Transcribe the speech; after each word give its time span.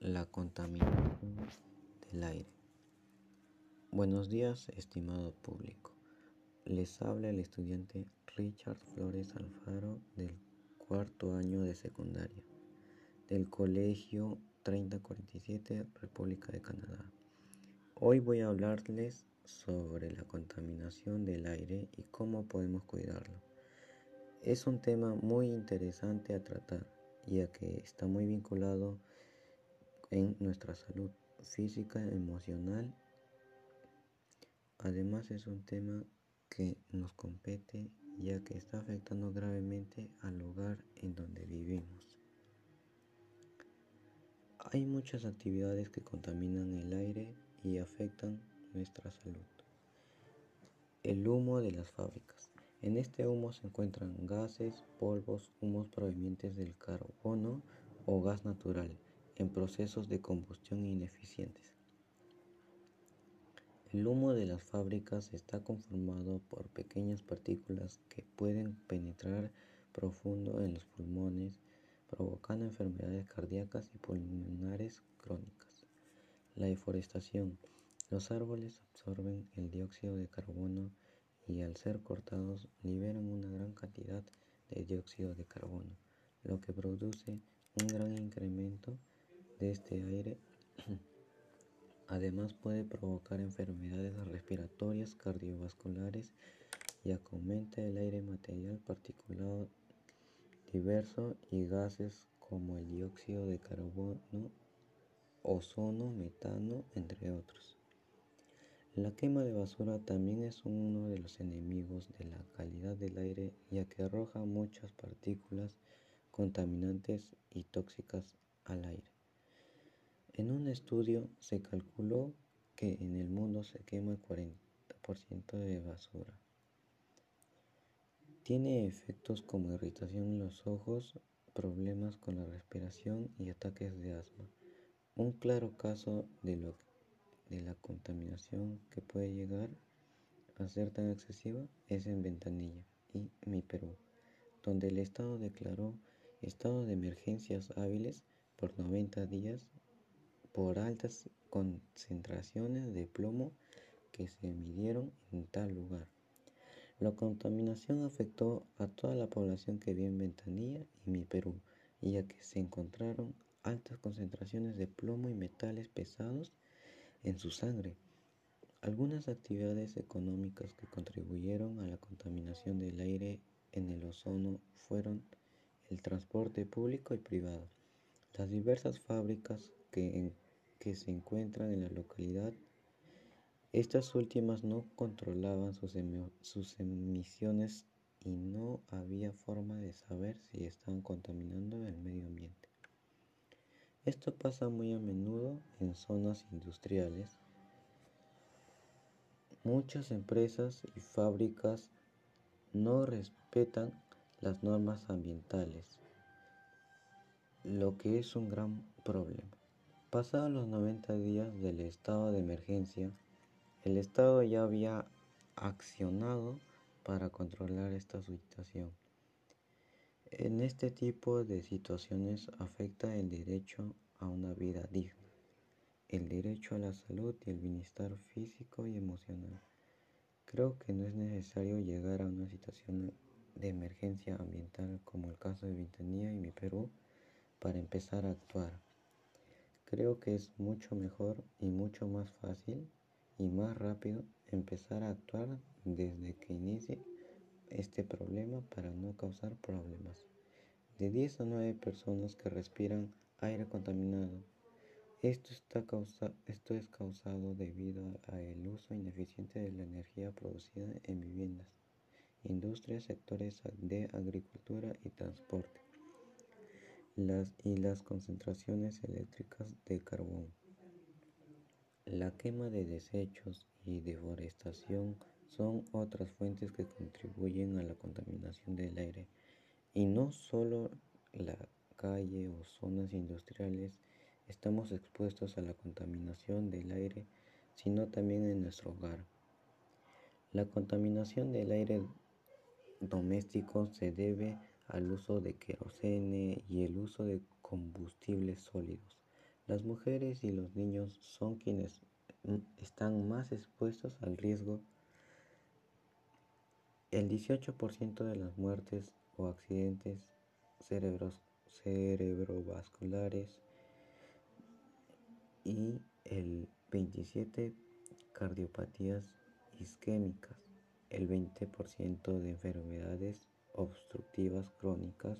La 0.00 0.24
contaminación 0.24 1.36
del 2.10 2.24
aire. 2.24 2.48
Buenos 3.90 4.30
días, 4.30 4.70
estimado 4.70 5.34
público. 5.42 5.92
Les 6.64 7.02
habla 7.02 7.28
el 7.28 7.38
estudiante 7.38 8.06
Richard 8.34 8.78
Flores 8.78 9.36
Alfaro 9.36 10.00
del 10.16 10.38
cuarto 10.78 11.34
año 11.34 11.60
de 11.60 11.74
secundaria 11.74 12.42
del 13.28 13.50
Colegio 13.50 14.38
3047 14.62 15.86
República 16.00 16.50
de 16.50 16.62
Canadá. 16.62 17.12
Hoy 17.94 18.20
voy 18.20 18.40
a 18.40 18.48
hablarles 18.48 19.26
sobre 19.44 20.10
la 20.12 20.24
contaminación 20.24 21.26
del 21.26 21.44
aire 21.44 21.90
y 21.94 22.04
cómo 22.04 22.48
podemos 22.48 22.84
cuidarlo. 22.84 23.42
Es 24.40 24.66
un 24.66 24.80
tema 24.80 25.14
muy 25.14 25.48
interesante 25.48 26.32
a 26.32 26.42
tratar, 26.42 26.86
ya 27.26 27.52
que 27.52 27.80
está 27.80 28.06
muy 28.06 28.24
vinculado 28.24 28.98
en 30.10 30.36
nuestra 30.40 30.74
salud 30.74 31.10
física, 31.40 32.04
emocional. 32.08 32.92
Además 34.78 35.30
es 35.30 35.46
un 35.46 35.64
tema 35.64 36.04
que 36.48 36.76
nos 36.90 37.12
compete 37.12 37.90
ya 38.18 38.42
que 38.42 38.58
está 38.58 38.80
afectando 38.80 39.32
gravemente 39.32 40.10
al 40.20 40.38
lugar 40.38 40.84
en 40.96 41.14
donde 41.14 41.46
vivimos. 41.46 42.18
Hay 44.58 44.84
muchas 44.84 45.24
actividades 45.24 45.88
que 45.88 46.02
contaminan 46.02 46.74
el 46.74 46.92
aire 46.92 47.34
y 47.62 47.78
afectan 47.78 48.42
nuestra 48.74 49.12
salud. 49.12 49.46
El 51.02 51.26
humo 51.26 51.60
de 51.60 51.72
las 51.72 51.90
fábricas. 51.90 52.50
En 52.82 52.96
este 52.96 53.26
humo 53.26 53.52
se 53.52 53.66
encuentran 53.66 54.26
gases, 54.26 54.84
polvos, 54.98 55.50
humos 55.60 55.86
provenientes 55.88 56.56
del 56.56 56.76
carbono 56.76 57.62
o 58.06 58.20
gas 58.20 58.44
natural 58.44 58.98
en 59.40 59.48
procesos 59.48 60.06
de 60.10 60.20
combustión 60.20 60.84
ineficientes. 60.84 61.72
El 63.90 64.06
humo 64.06 64.34
de 64.34 64.44
las 64.44 64.62
fábricas 64.62 65.32
está 65.32 65.64
conformado 65.64 66.40
por 66.50 66.68
pequeñas 66.68 67.22
partículas 67.22 68.02
que 68.10 68.22
pueden 68.36 68.74
penetrar 68.86 69.50
profundo 69.92 70.62
en 70.62 70.74
los 70.74 70.84
pulmones, 70.84 71.58
provocando 72.10 72.66
enfermedades 72.66 73.26
cardíacas 73.28 73.90
y 73.94 73.98
pulmonares 73.98 75.02
crónicas. 75.16 75.86
La 76.54 76.66
deforestación. 76.66 77.58
Los 78.10 78.30
árboles 78.30 78.82
absorben 78.90 79.48
el 79.56 79.70
dióxido 79.70 80.16
de 80.16 80.28
carbono 80.28 80.90
y 81.48 81.62
al 81.62 81.76
ser 81.76 82.02
cortados 82.02 82.68
liberan 82.82 83.26
una 83.26 83.48
gran 83.48 83.72
cantidad 83.72 84.22
de 84.68 84.84
dióxido 84.84 85.34
de 85.34 85.46
carbono, 85.46 85.96
lo 86.44 86.60
que 86.60 86.74
produce 86.74 87.40
un 87.80 87.86
gran 87.86 88.18
incremento 88.18 88.98
de 89.60 89.70
este 89.70 89.94
aire 89.94 90.38
además 92.08 92.54
puede 92.54 92.84
provocar 92.84 93.40
enfermedades 93.40 94.16
respiratorias, 94.26 95.14
cardiovasculares 95.14 96.32
y 97.04 97.12
aumenta 97.12 97.82
el 97.82 97.98
aire 97.98 98.22
material 98.22 98.78
particulado 98.78 99.68
diverso 100.72 101.36
y 101.50 101.66
gases 101.66 102.26
como 102.38 102.78
el 102.78 102.88
dióxido 102.88 103.46
de 103.46 103.58
carbono, 103.58 104.50
ozono, 105.42 106.10
metano, 106.10 106.84
entre 106.94 107.30
otros. 107.30 107.78
La 108.96 109.12
quema 109.12 109.44
de 109.44 109.52
basura 109.52 109.98
también 109.98 110.42
es 110.42 110.64
uno 110.64 111.10
de 111.10 111.18
los 111.18 111.38
enemigos 111.38 112.08
de 112.18 112.24
la 112.24 112.42
calidad 112.56 112.96
del 112.96 113.18
aire 113.18 113.52
ya 113.70 113.84
que 113.84 114.02
arroja 114.02 114.40
muchas 114.40 114.90
partículas 114.92 115.76
contaminantes 116.30 117.36
y 117.50 117.64
tóxicas 117.64 118.34
al 118.64 118.84
aire. 118.84 119.19
En 120.34 120.50
un 120.50 120.68
estudio 120.68 121.28
se 121.38 121.60
calculó 121.60 122.32
que 122.76 122.94
en 123.00 123.16
el 123.16 123.28
mundo 123.28 123.64
se 123.64 123.80
quema 123.80 124.12
el 124.12 124.22
40% 124.22 125.58
de 125.58 125.80
basura. 125.80 126.32
Tiene 128.42 128.86
efectos 128.86 129.42
como 129.42 129.72
irritación 129.74 130.22
en 130.22 130.38
los 130.38 130.66
ojos, 130.66 131.18
problemas 131.52 132.16
con 132.16 132.36
la 132.36 132.46
respiración 132.46 133.30
y 133.38 133.50
ataques 133.50 134.00
de 134.00 134.12
asma. 134.12 134.48
Un 135.16 135.32
claro 135.32 135.76
caso 135.76 136.26
de, 136.42 136.56
lo, 136.56 136.76
de 137.48 137.62
la 137.62 137.74
contaminación 137.74 138.80
que 138.90 139.02
puede 139.02 139.34
llegar 139.34 139.68
a 140.56 140.68
ser 140.68 140.90
tan 140.90 141.10
excesiva 141.10 141.66
es 141.88 142.06
en 142.06 142.22
Ventanilla 142.22 142.84
y 143.12 143.30
mi 143.46 143.62
Perú, 143.62 143.96
donde 144.62 144.88
el 144.88 144.98
Estado 144.98 145.38
declaró 145.38 145.94
estado 146.40 146.86
de 146.86 146.94
emergencias 146.94 147.72
hábiles 147.76 148.22
por 148.56 148.78
90 148.78 149.26
días 149.26 149.68
por 150.52 150.78
altas 150.78 151.28
concentraciones 151.48 152.94
de 152.94 153.06
plomo 153.06 153.52
que 154.12 154.28
se 154.28 154.48
midieron 154.48 155.12
en 155.32 155.46
tal 155.46 155.74
lugar. 155.74 156.06
La 156.98 157.12
contaminación 157.12 158.04
afectó 158.04 158.66
a 158.78 158.86
toda 158.86 159.14
la 159.14 159.26
población 159.26 159.78
que 159.78 159.94
vive 159.94 160.08
en 160.08 160.18
Ventanilla 160.18 160.84
y 161.06 161.10
mi 161.10 161.24
Perú, 161.24 161.54
ya 162.02 162.26
que 162.26 162.42
se 162.42 162.58
encontraron 162.58 163.34
altas 163.62 163.98
concentraciones 163.98 164.76
de 164.76 164.86
plomo 164.86 165.28
y 165.30 165.34
metales 165.34 165.88
pesados 165.88 166.52
en 167.22 167.38
su 167.38 167.50
sangre. 167.50 167.94
Algunas 168.82 169.28
actividades 169.28 169.96
económicas 169.96 170.72
que 170.74 170.86
contribuyeron 170.86 171.80
a 171.80 171.86
la 171.86 171.98
contaminación 171.98 172.78
del 172.78 173.00
aire 173.00 173.40
en 173.72 173.90
el 173.90 174.04
ozono 174.04 174.58
fueron 174.76 175.22
el 175.90 176.02
transporte 176.02 176.64
público 176.64 177.14
y 177.14 177.18
privado, 177.18 177.68
las 178.34 178.50
diversas 178.50 179.00
fábricas 179.00 179.72
que, 179.90 180.32
se 180.94 181.10
encuentran 181.10 181.72
en 181.72 181.82
la 181.82 181.90
localidad. 181.90 182.52
Estas 183.72 184.14
últimas 184.14 184.64
no 184.64 184.86
controlaban 184.96 185.74
sus, 185.74 185.94
sus 186.40 186.78
emisiones 186.80 187.86
y 188.20 188.30
no 188.30 188.80
había 188.88 189.32
forma 189.32 189.78
de 189.78 189.92
saber 189.92 190.38
si 190.50 190.64
estaban 190.64 191.02
contaminando 191.02 191.86
el 191.86 191.96
medio 191.98 192.26
ambiente. 192.26 192.68
Esto 194.04 194.34
pasa 194.34 194.68
muy 194.68 194.92
a 194.94 194.98
menudo 194.98 195.60
en 195.78 195.94
zonas 195.94 196.46
industriales. 196.50 197.38
Muchas 199.62 200.10
empresas 200.10 200.82
y 200.96 201.00
fábricas 201.00 201.90
no 202.72 203.04
respetan 203.04 203.92
las 204.40 204.62
normas 204.62 205.10
ambientales, 205.10 205.84
lo 207.62 207.98
que 207.98 208.18
es 208.18 208.36
un 208.36 208.48
gran 208.48 208.82
problema. 209.04 209.59
Pasados 210.10 210.50
los 210.50 210.66
90 210.66 211.18
días 211.18 211.60
del 211.60 211.78
estado 211.78 212.32
de 212.32 212.40
emergencia, 212.40 213.12
el 213.84 213.96
Estado 213.96 214.42
ya 214.42 214.64
había 214.64 215.06
accionado 215.54 216.58
para 217.04 217.30
controlar 217.30 217.92
esta 217.92 218.20
situación. 218.20 218.90
En 220.32 220.62
este 220.62 220.90
tipo 220.90 221.44
de 221.44 221.62
situaciones 221.62 222.50
afecta 222.58 223.14
el 223.14 223.30
derecho 223.30 223.94
a 224.18 224.26
una 224.26 224.52
vida 224.52 224.82
digna, 224.90 225.30
el 226.08 226.28
derecho 226.28 226.74
a 226.74 226.78
la 226.78 226.92
salud 226.92 227.36
y 227.46 227.50
el 227.50 227.58
bienestar 227.58 228.18
físico 228.34 228.88
y 228.88 228.96
emocional. 228.96 229.62
Creo 230.44 230.76
que 230.76 230.92
no 230.92 231.06
es 231.06 231.14
necesario 231.14 231.78
llegar 231.78 232.22
a 232.22 232.26
una 232.26 232.48
situación 232.48 233.12
de 233.54 233.68
emergencia 233.68 234.34
ambiental 234.34 235.00
como 235.04 235.30
el 235.30 235.38
caso 235.38 235.68
de 235.68 235.74
Vintanía 235.74 236.32
y 236.32 236.36
mi 236.36 236.50
Perú 236.50 236.90
para 237.60 237.78
empezar 237.78 238.26
a 238.26 238.32
actuar. 238.32 238.89
Creo 239.90 240.20
que 240.20 240.36
es 240.36 240.56
mucho 240.56 240.94
mejor 240.94 241.42
y 241.58 241.66
mucho 241.66 242.06
más 242.06 242.30
fácil 242.34 242.88
y 243.38 243.48
más 243.48 243.76
rápido 243.76 244.22
empezar 244.46 245.02
a 245.02 245.10
actuar 245.10 245.60
desde 245.84 246.36
que 246.36 246.52
inicie 246.52 247.02
este 247.70 248.04
problema 248.04 248.60
para 248.72 248.92
no 248.92 249.16
causar 249.16 249.56
problemas. 249.56 250.24
De 251.00 251.10
10 251.10 251.40
a 251.40 251.44
9 251.44 251.74
personas 251.74 252.36
que 252.36 252.48
respiran 252.48 253.12
aire 253.38 253.66
contaminado. 253.66 254.44
Esto, 255.22 255.50
está 255.52 255.84
esto 256.46 256.76
es 256.76 256.86
causado 256.86 257.56
debido 257.56 258.20
al 258.28 258.64
uso 258.68 258.94
ineficiente 258.94 259.58
de 259.58 259.72
la 259.72 259.82
energía 259.82 260.30
producida 260.30 261.00
en 261.02 261.20
viviendas, 261.20 261.66
industrias, 262.44 263.02
sectores 263.02 263.60
de 263.78 264.08
agricultura 264.12 264.92
y 265.02 265.10
transporte 265.10 265.89
las 267.16 267.52
y 267.64 267.76
las 267.76 268.02
concentraciones 268.02 269.02
eléctricas 269.04 269.66
de 269.86 270.00
carbón. 270.00 270.46
La 272.06 272.30
quema 272.32 272.70
de 272.70 272.84
desechos 272.84 273.66
y 273.84 274.00
deforestación 274.00 275.16
son 275.48 275.84
otras 275.92 276.30
fuentes 276.30 276.72
que 276.72 276.84
contribuyen 276.84 277.78
a 277.78 277.82
la 277.82 277.94
contaminación 277.94 278.76
del 278.76 278.96
aire 278.98 279.28
y 279.92 280.06
no 280.06 280.32
solo 280.32 280.90
la 281.32 281.56
calle 281.96 282.48
o 282.48 282.64
zonas 282.64 283.12
industriales 283.12 284.00
estamos 284.48 284.92
expuestos 284.92 285.58
a 285.58 285.62
la 285.62 285.74
contaminación 285.74 286.70
del 286.70 286.90
aire, 286.92 287.26
sino 287.74 288.08
también 288.08 288.48
en 288.48 288.62
nuestro 288.62 288.92
hogar. 288.92 289.24
La 290.52 290.64
contaminación 290.64 291.52
del 291.52 291.70
aire 291.70 292.02
doméstico 293.00 293.88
se 293.92 294.10
debe 294.10 294.58
al 294.90 295.10
uso 295.10 295.40
de 295.40 295.54
querosene 295.54 296.62
y 296.68 296.84
el 296.84 296.98
uso 296.98 297.24
de 297.24 297.40
combustibles 297.62 298.60
sólidos. 298.60 299.18
Las 299.66 299.82
mujeres 299.84 300.44
y 300.44 300.50
los 300.50 300.74
niños 300.74 301.14
son 301.22 301.56
quienes 301.56 302.02
están 302.78 303.28
más 303.28 303.52
expuestos 303.52 304.16
al 304.20 304.36
riesgo. 304.36 304.82
El 307.10 307.28
18% 307.28 308.24
de 308.24 308.36
las 308.36 308.58
muertes 308.58 309.12
o 309.36 309.46
accidentes 309.46 310.28
cerebrovasculares 310.80 313.62
y 315.64 316.02
el 316.24 316.68
27% 316.90 317.74
cardiopatías 318.32 319.24
isquémicas, 319.78 320.56
el 321.10 321.28
20% 321.28 322.40
de 322.40 322.50
enfermedades 322.50 323.49
obstructivas 323.80 324.70
crónicas, 324.80 325.38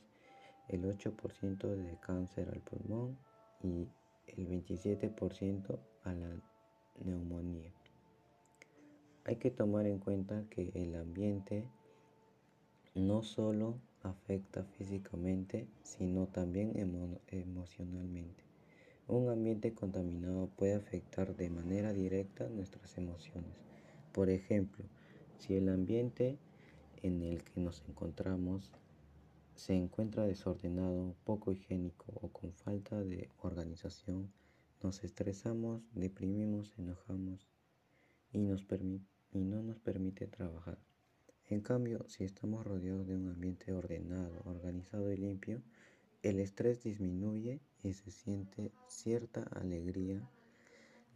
el 0.69 0.85
8% 0.85 1.77
de 1.77 1.97
cáncer 2.01 2.49
al 2.49 2.61
pulmón 2.61 3.19
y 3.63 3.89
el 4.29 4.49
27% 4.49 5.79
a 6.05 6.13
la 6.13 6.31
neumonía. 7.05 7.73
Hay 9.25 9.37
que 9.37 9.51
tomar 9.51 9.87
en 9.87 9.99
cuenta 9.99 10.45
que 10.51 10.71
el 10.75 10.95
ambiente 10.95 11.69
no 12.95 13.23
solo 13.23 13.79
afecta 14.03 14.65
físicamente, 14.65 15.69
sino 15.83 16.27
también 16.27 16.73
emocionalmente. 17.29 18.45
Un 19.09 19.29
ambiente 19.29 19.75
contaminado 19.75 20.49
puede 20.57 20.75
afectar 20.75 21.37
de 21.37 21.51
manera 21.51 21.93
directa 21.93 22.49
nuestras 22.49 22.97
emociones. 22.97 23.53
Por 24.13 24.31
ejemplo, 24.31 24.85
si 25.39 25.57
el 25.57 25.69
ambiente 25.69 26.39
en 27.03 27.23
el 27.23 27.43
que 27.43 27.61
nos 27.61 27.83
encontramos 27.89 28.71
se 29.55 29.75
encuentra 29.75 30.25
desordenado, 30.25 31.15
poco 31.25 31.53
higiénico 31.53 32.07
o 32.15 32.29
con 32.29 32.53
falta 32.55 33.03
de 33.03 33.29
organización, 33.43 34.33
nos 34.83 35.05
estresamos, 35.05 35.83
deprimimos, 35.95 36.73
enojamos 36.79 37.47
y, 38.33 38.39
no 38.39 39.63
nos 39.63 39.79
permite 39.81 40.27
trabajar. 40.27 40.79
En 41.49 41.61
cambio, 41.61 42.09
si 42.09 42.25
estamos 42.25 42.65
rodeados 42.65 43.07
de 43.07 43.17
un 43.17 43.29
ambiente 43.29 43.73
ordenado, 43.73 44.41
organizado 44.47 45.13
y 45.13 45.19
limpio, 45.19 45.63
el 46.23 46.41
estrés 46.41 46.83
disminuye 46.83 47.61
y 47.83 47.93
se 47.93 48.11
siente 48.11 48.73
cierta 48.89 49.43
alegría, 49.43 50.27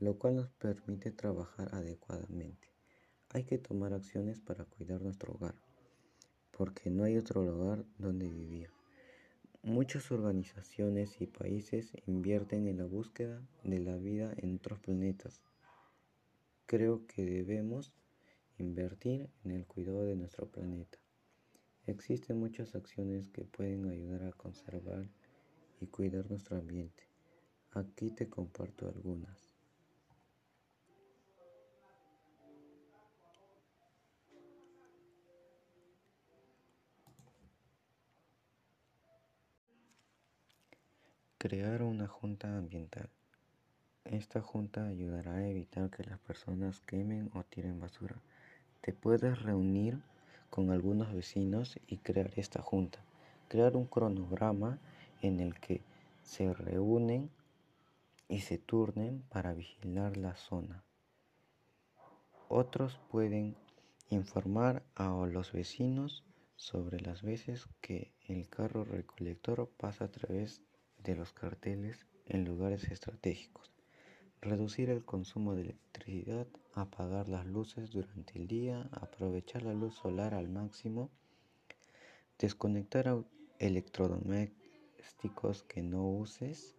lo 0.00 0.18
cual 0.18 0.36
nos 0.36 0.50
permite 0.50 1.12
trabajar 1.12 1.74
adecuadamente. 1.74 2.68
Hay 3.30 3.44
que 3.44 3.58
tomar 3.58 3.94
acciones 3.94 4.40
para 4.40 4.64
cuidar 4.64 5.00
nuestro 5.00 5.32
hogar, 5.32 5.54
porque 6.56 6.90
no 6.90 7.04
hay 7.04 7.16
otro 7.16 7.44
lugar 7.44 7.84
donde 7.98 8.28
vivir. 8.28 8.70
Muchas 9.62 10.10
organizaciones 10.12 11.20
y 11.20 11.26
países 11.26 11.92
invierten 12.06 12.68
en 12.68 12.78
la 12.78 12.84
búsqueda 12.84 13.42
de 13.62 13.80
la 13.80 13.96
vida 13.96 14.32
en 14.36 14.56
otros 14.56 14.78
planetas. 14.78 15.40
Creo 16.66 17.06
que 17.06 17.24
debemos 17.24 17.92
invertir 18.58 19.30
en 19.44 19.52
el 19.52 19.66
cuidado 19.66 20.04
de 20.04 20.16
nuestro 20.16 20.46
planeta. 20.46 20.98
Existen 21.86 22.38
muchas 22.38 22.74
acciones 22.74 23.28
que 23.28 23.44
pueden 23.44 23.86
ayudar 23.86 24.24
a 24.24 24.32
conservar 24.32 25.08
y 25.80 25.86
cuidar 25.86 26.30
nuestro 26.30 26.56
ambiente. 26.56 27.04
Aquí 27.72 28.10
te 28.10 28.28
comparto 28.28 28.86
algunas. 28.88 29.53
Crear 41.46 41.82
una 41.82 42.08
junta 42.08 42.56
ambiental. 42.56 43.10
Esta 44.06 44.40
junta 44.40 44.86
ayudará 44.86 45.34
a 45.34 45.46
evitar 45.46 45.90
que 45.90 46.02
las 46.02 46.18
personas 46.18 46.80
quemen 46.80 47.30
o 47.34 47.44
tiren 47.44 47.78
basura. 47.78 48.16
Te 48.80 48.94
puedes 48.94 49.42
reunir 49.42 50.00
con 50.48 50.70
algunos 50.70 51.12
vecinos 51.12 51.78
y 51.86 51.98
crear 51.98 52.30
esta 52.36 52.62
junta. 52.62 53.04
Crear 53.48 53.76
un 53.76 53.84
cronograma 53.84 54.78
en 55.20 55.38
el 55.38 55.60
que 55.60 55.82
se 56.22 56.50
reúnen 56.54 57.28
y 58.26 58.40
se 58.40 58.56
turnen 58.56 59.20
para 59.28 59.52
vigilar 59.52 60.16
la 60.16 60.36
zona. 60.36 60.82
Otros 62.48 62.98
pueden 63.10 63.54
informar 64.08 64.82
a 64.94 65.10
los 65.26 65.52
vecinos 65.52 66.24
sobre 66.56 67.00
las 67.00 67.20
veces 67.20 67.68
que 67.82 68.14
el 68.28 68.48
carro 68.48 68.86
recolector 68.86 69.68
pasa 69.76 70.06
a 70.06 70.10
través 70.10 70.62
de 71.04 71.14
los 71.14 71.32
carteles 71.32 72.06
en 72.26 72.44
lugares 72.44 72.84
estratégicos. 72.84 73.70
Reducir 74.40 74.90
el 74.90 75.04
consumo 75.04 75.54
de 75.54 75.62
electricidad, 75.62 76.46
apagar 76.74 77.28
las 77.28 77.46
luces 77.46 77.92
durante 77.92 78.38
el 78.38 78.46
día, 78.46 78.88
aprovechar 78.92 79.62
la 79.62 79.74
luz 79.74 79.94
solar 79.94 80.34
al 80.34 80.48
máximo, 80.48 81.10
desconectar 82.38 83.24
electrodomésticos 83.58 85.62
que 85.62 85.82
no 85.82 86.08
uses, 86.08 86.74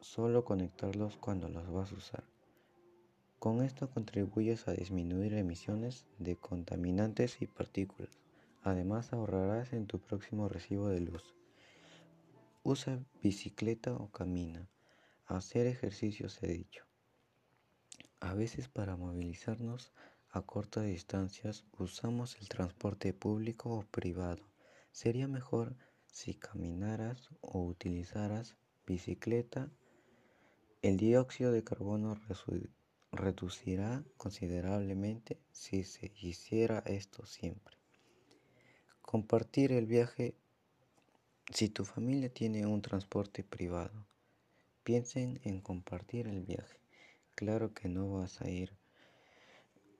solo 0.00 0.44
conectarlos 0.44 1.16
cuando 1.16 1.48
los 1.48 1.70
vas 1.72 1.92
a 1.92 1.96
usar. 1.96 2.24
Con 3.38 3.62
esto 3.62 3.90
contribuyes 3.90 4.66
a 4.66 4.72
disminuir 4.72 5.34
emisiones 5.34 6.06
de 6.18 6.36
contaminantes 6.36 7.40
y 7.40 7.46
partículas. 7.46 8.18
Además 8.62 9.12
ahorrarás 9.12 9.72
en 9.72 9.86
tu 9.86 10.00
próximo 10.00 10.48
recibo 10.48 10.88
de 10.88 11.00
luz. 11.00 11.35
Usa 12.68 12.98
bicicleta 13.22 13.94
o 13.94 14.10
camina. 14.10 14.68
Hacer 15.24 15.68
ejercicios 15.68 16.42
he 16.42 16.48
dicho. 16.48 16.84
A 18.18 18.34
veces 18.34 18.66
para 18.66 18.96
movilizarnos 18.96 19.92
a 20.30 20.42
cortas 20.42 20.86
distancias 20.86 21.64
usamos 21.78 22.36
el 22.40 22.48
transporte 22.48 23.12
público 23.12 23.70
o 23.70 23.82
privado. 23.84 24.42
Sería 24.90 25.28
mejor 25.28 25.76
si 26.08 26.34
caminaras 26.34 27.28
o 27.40 27.62
utilizaras 27.62 28.56
bicicleta. 28.84 29.70
El 30.82 30.96
dióxido 30.96 31.52
de 31.52 31.62
carbono 31.62 32.20
reducirá 33.12 34.02
considerablemente 34.16 35.38
si 35.52 35.84
se 35.84 36.10
hiciera 36.20 36.82
esto 36.84 37.26
siempre. 37.26 37.76
Compartir 39.02 39.70
el 39.70 39.86
viaje. 39.86 40.34
Si 41.52 41.68
tu 41.68 41.84
familia 41.84 42.28
tiene 42.28 42.66
un 42.66 42.82
transporte 42.82 43.42
privado, 43.42 44.06
Piensen 44.86 45.40
en 45.42 45.60
compartir 45.60 46.28
el 46.28 46.42
viaje. 46.44 46.78
Claro 47.34 47.74
que 47.74 47.88
no 47.88 48.08
vas 48.12 48.40
a 48.40 48.48
ir, 48.48 48.72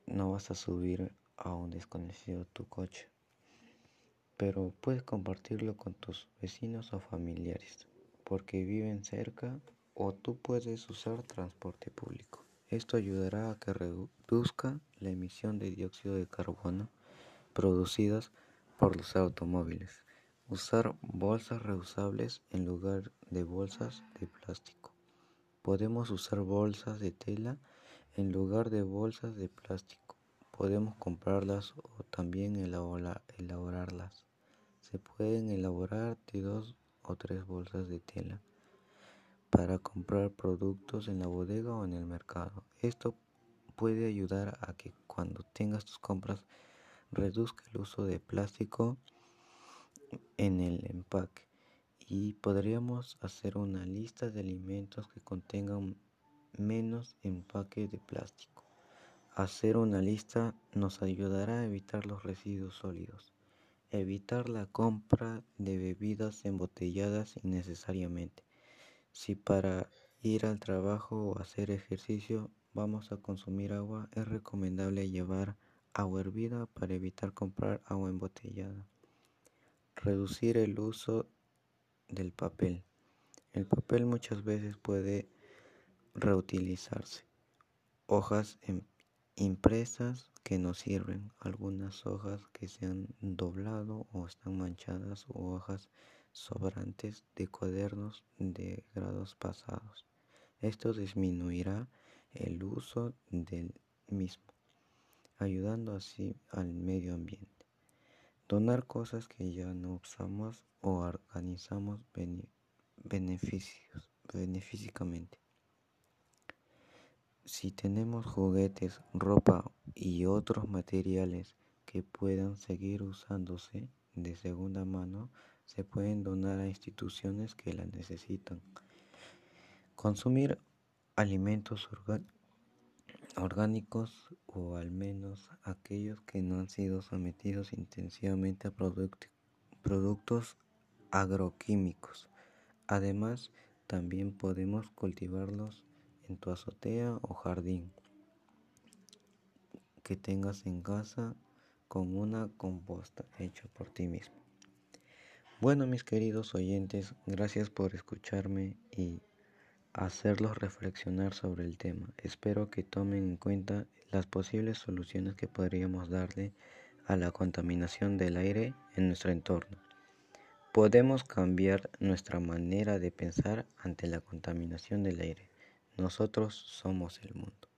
no 0.07 0.31
vas 0.31 0.53
a 0.53 0.55
subir 0.55 1.11
a 1.37 1.53
un 1.53 1.71
desconocido 1.71 2.45
tu 2.45 2.69
coche, 2.69 3.09
pero 4.37 4.73
puedes 4.81 5.03
compartirlo 5.03 5.77
con 5.77 5.95
tus 5.95 6.29
vecinos 6.41 6.93
o 6.93 7.01
familiares, 7.01 7.89
porque 8.23 8.63
viven 8.63 9.03
cerca 9.03 9.59
o 9.95 10.15
tú 10.15 10.39
puedes 10.39 10.89
usar 10.89 11.25
transporte 11.25 11.91
público. 11.91 12.45
Esto 12.69 12.97
ayudará 12.97 13.51
a 13.51 13.59
que 13.59 13.73
reduzca 13.73 14.79
la 15.01 15.11
emisión 15.11 15.59
de 15.59 15.73
dióxido 15.73 16.15
de 16.15 16.29
carbono 16.29 16.91
producidas 17.55 18.31
por 18.79 18.97
los 18.97 19.17
automóviles. 19.17 20.06
Usar 20.49 20.95
bolsas 21.03 21.61
reusables 21.61 22.41
en 22.51 22.67
lugar 22.67 23.11
de 23.31 23.43
bolsas 23.43 24.05
de 24.21 24.29
plástico. 24.29 24.93
Podemos 25.61 26.11
usar 26.11 26.39
bolsas 26.39 27.01
de 27.01 27.11
tela 27.11 27.59
en 28.15 28.31
lugar 28.31 28.71
de 28.71 28.83
bolsas 28.83 29.35
de 29.35 29.49
plástico. 29.49 30.15
Podemos 30.57 30.95
comprarlas 30.95 31.75
o 31.77 32.05
también 32.11 32.55
elaborarlas. 32.55 34.25
Se 34.79 35.01
pueden 35.01 35.49
elaborar 35.49 36.17
de 36.33 36.43
dos 36.43 36.77
o 37.03 37.17
tres 37.17 37.45
bolsas 37.45 37.89
de 37.89 37.99
tela 37.99 38.41
para 39.51 39.81
comprar 39.81 40.31
productos 40.31 41.09
en 41.09 41.19
la 41.19 41.27
bodega 41.27 41.75
o 41.75 41.85
en 41.85 41.93
el 41.93 42.07
mercado. 42.07 42.63
Esto 42.83 43.17
puede 43.75 44.07
ayudar 44.07 44.57
a 44.61 44.75
que 44.75 44.95
cuando 45.09 45.43
tengas 45.53 45.85
tus 45.85 45.99
compras 45.99 46.45
reduzca 47.11 47.65
el 47.73 47.81
uso 47.81 48.05
de 48.05 48.21
plástico 48.21 48.97
en 50.39 50.61
el 50.61 50.85
empaque 50.87 51.47
y 52.09 52.35
podríamos 52.35 53.19
hacer 53.21 53.59
una 53.59 53.85
lista 53.85 54.31
de 54.31 54.41
alimentos 54.41 55.09
que 55.09 55.21
contengan 55.21 55.97
menos 56.57 57.17
empaque 57.23 57.89
de 57.89 57.99
plástico. 57.99 58.65
Hacer 59.35 59.77
una 59.77 60.01
lista 60.01 60.55
nos 60.73 61.03
ayudará 61.03 61.61
a 61.61 61.65
evitar 61.65 62.07
los 62.07 62.23
residuos 62.23 62.77
sólidos, 62.77 63.35
evitar 63.91 64.49
la 64.49 64.67
compra 64.67 65.43
de 65.59 65.79
bebidas 65.79 66.45
embotelladas 66.45 67.39
innecesariamente. 67.43 68.45
Si 69.13 69.35
para 69.35 69.91
ir 70.23 70.47
al 70.47 70.61
trabajo 70.61 71.31
o 71.31 71.39
hacer 71.39 71.71
ejercicio 71.71 72.51
vamos 72.73 73.11
a 73.13 73.17
consumir 73.17 73.73
agua, 73.73 74.09
es 74.13 74.27
recomendable 74.29 75.11
llevar 75.11 75.57
agua 75.93 76.21
hervida 76.21 76.67
para 76.67 76.95
evitar 76.95 77.33
comprar 77.33 77.83
agua 77.85 78.11
embotellada. 78.11 78.87
Reducir 79.97 80.57
el 80.59 80.79
uso 80.79 81.27
del 82.09 82.33
papel. 82.33 82.85
El 83.53 83.67
papel 83.67 84.07
muchas 84.07 84.45
veces 84.45 84.77
puede 84.77 85.29
reutilizarse. 86.15 87.25
Hojas 88.07 88.59
impresas 89.35 90.31
que 90.43 90.59
no 90.59 90.75
sirven, 90.75 91.33
algunas 91.39 92.07
hojas 92.07 92.41
que 92.53 92.69
se 92.69 92.87
han 92.87 93.09
doblado 93.21 94.07
o 94.13 94.27
están 94.27 94.57
manchadas 94.59 95.25
o 95.29 95.55
hojas 95.55 95.89
sobrantes 96.31 97.25
de 97.35 97.49
cuadernos 97.49 98.23
de 98.39 98.85
grados 98.95 99.35
pasados. 99.35 100.07
Esto 100.61 100.93
disminuirá 100.93 101.89
el 102.33 102.63
uso 102.63 103.15
del 103.31 103.75
mismo, 104.09 104.53
ayudando 105.39 105.97
así 105.97 106.37
al 106.51 106.73
medio 106.75 107.15
ambiente. 107.15 107.56
Donar 108.49 108.87
cosas 108.87 109.27
que 109.27 109.53
ya 109.53 109.75
no 109.75 109.95
usamos 109.95 110.65
o 110.81 110.99
organizamos 110.99 112.01
beneficios, 112.97 114.09
beneficamente. 114.33 115.41
Si 117.45 117.73
tenemos 117.73 118.25
juguetes, 118.25 119.01
ropa 119.13 119.71
y 119.95 120.27
otros 120.27 120.69
materiales 120.69 121.57
que 121.85 122.05
puedan 122.05 122.57
seguir 122.57 123.03
usándose 123.03 123.89
de 124.15 124.37
segunda 124.37 124.85
mano, 124.85 125.31
se 125.65 125.83
pueden 125.83 126.23
donar 126.23 126.61
a 126.61 126.69
instituciones 126.69 127.57
que 127.57 127.73
la 127.73 127.85
necesitan. 127.85 128.63
Consumir 129.97 130.61
alimentos 131.17 131.89
orgánicos 131.91 132.36
o 134.47 134.77
al 134.77 134.91
menos 134.91 135.51
aquellos 135.63 136.21
que 136.23 136.41
no 136.43 136.59
han 136.59 136.69
sido 136.69 137.03
sometidos 137.03 137.73
intensivamente 137.73 138.69
a 138.69 138.73
productos 139.83 140.57
agroquímicos. 141.11 142.29
Además, 142.87 143.53
también 143.87 144.33
podemos 144.33 144.91
cultivarlos 144.91 145.85
en 146.29 146.37
tu 146.39 146.51
azotea 146.51 147.19
o 147.23 147.35
jardín 147.35 147.93
que 150.03 150.17
tengas 150.17 150.67
en 150.67 150.83
casa 150.83 151.35
con 151.89 152.17
una 152.17 152.49
composta 152.57 153.25
hecha 153.39 153.69
por 153.75 153.91
ti 153.91 154.07
mismo. 154.07 154.37
Bueno, 155.61 155.87
mis 155.87 156.05
queridos 156.05 156.55
oyentes, 156.55 157.15
gracias 157.27 157.71
por 157.71 157.95
escucharme 157.95 158.77
y 158.91 159.23
hacerlos 159.97 160.59
reflexionar 160.59 161.33
sobre 161.33 161.65
el 161.65 161.79
tema. 161.79 162.11
Espero 162.19 162.69
que 162.71 162.83
tomen 162.83 163.31
en 163.31 163.37
cuenta 163.37 163.87
las 164.11 164.27
posibles 164.27 164.79
soluciones 164.79 165.35
que 165.35 165.49
podríamos 165.49 166.11
darle 166.11 166.53
a 167.07 167.17
la 167.17 167.31
contaminación 167.31 168.19
del 168.19 168.37
aire 168.37 168.75
en 168.95 169.09
nuestro 169.09 169.31
entorno. 169.31 169.79
Podemos 170.73 171.25
cambiar 171.25 171.91
nuestra 171.99 172.41
manera 172.41 172.99
de 172.99 173.11
pensar 173.11 173.67
ante 173.79 174.07
la 174.07 174.21
contaminación 174.21 175.03
del 175.03 175.21
aire. 175.21 175.51
Nosotros 175.97 176.55
somos 176.55 177.19
el 177.23 177.35
mundo. 177.35 177.69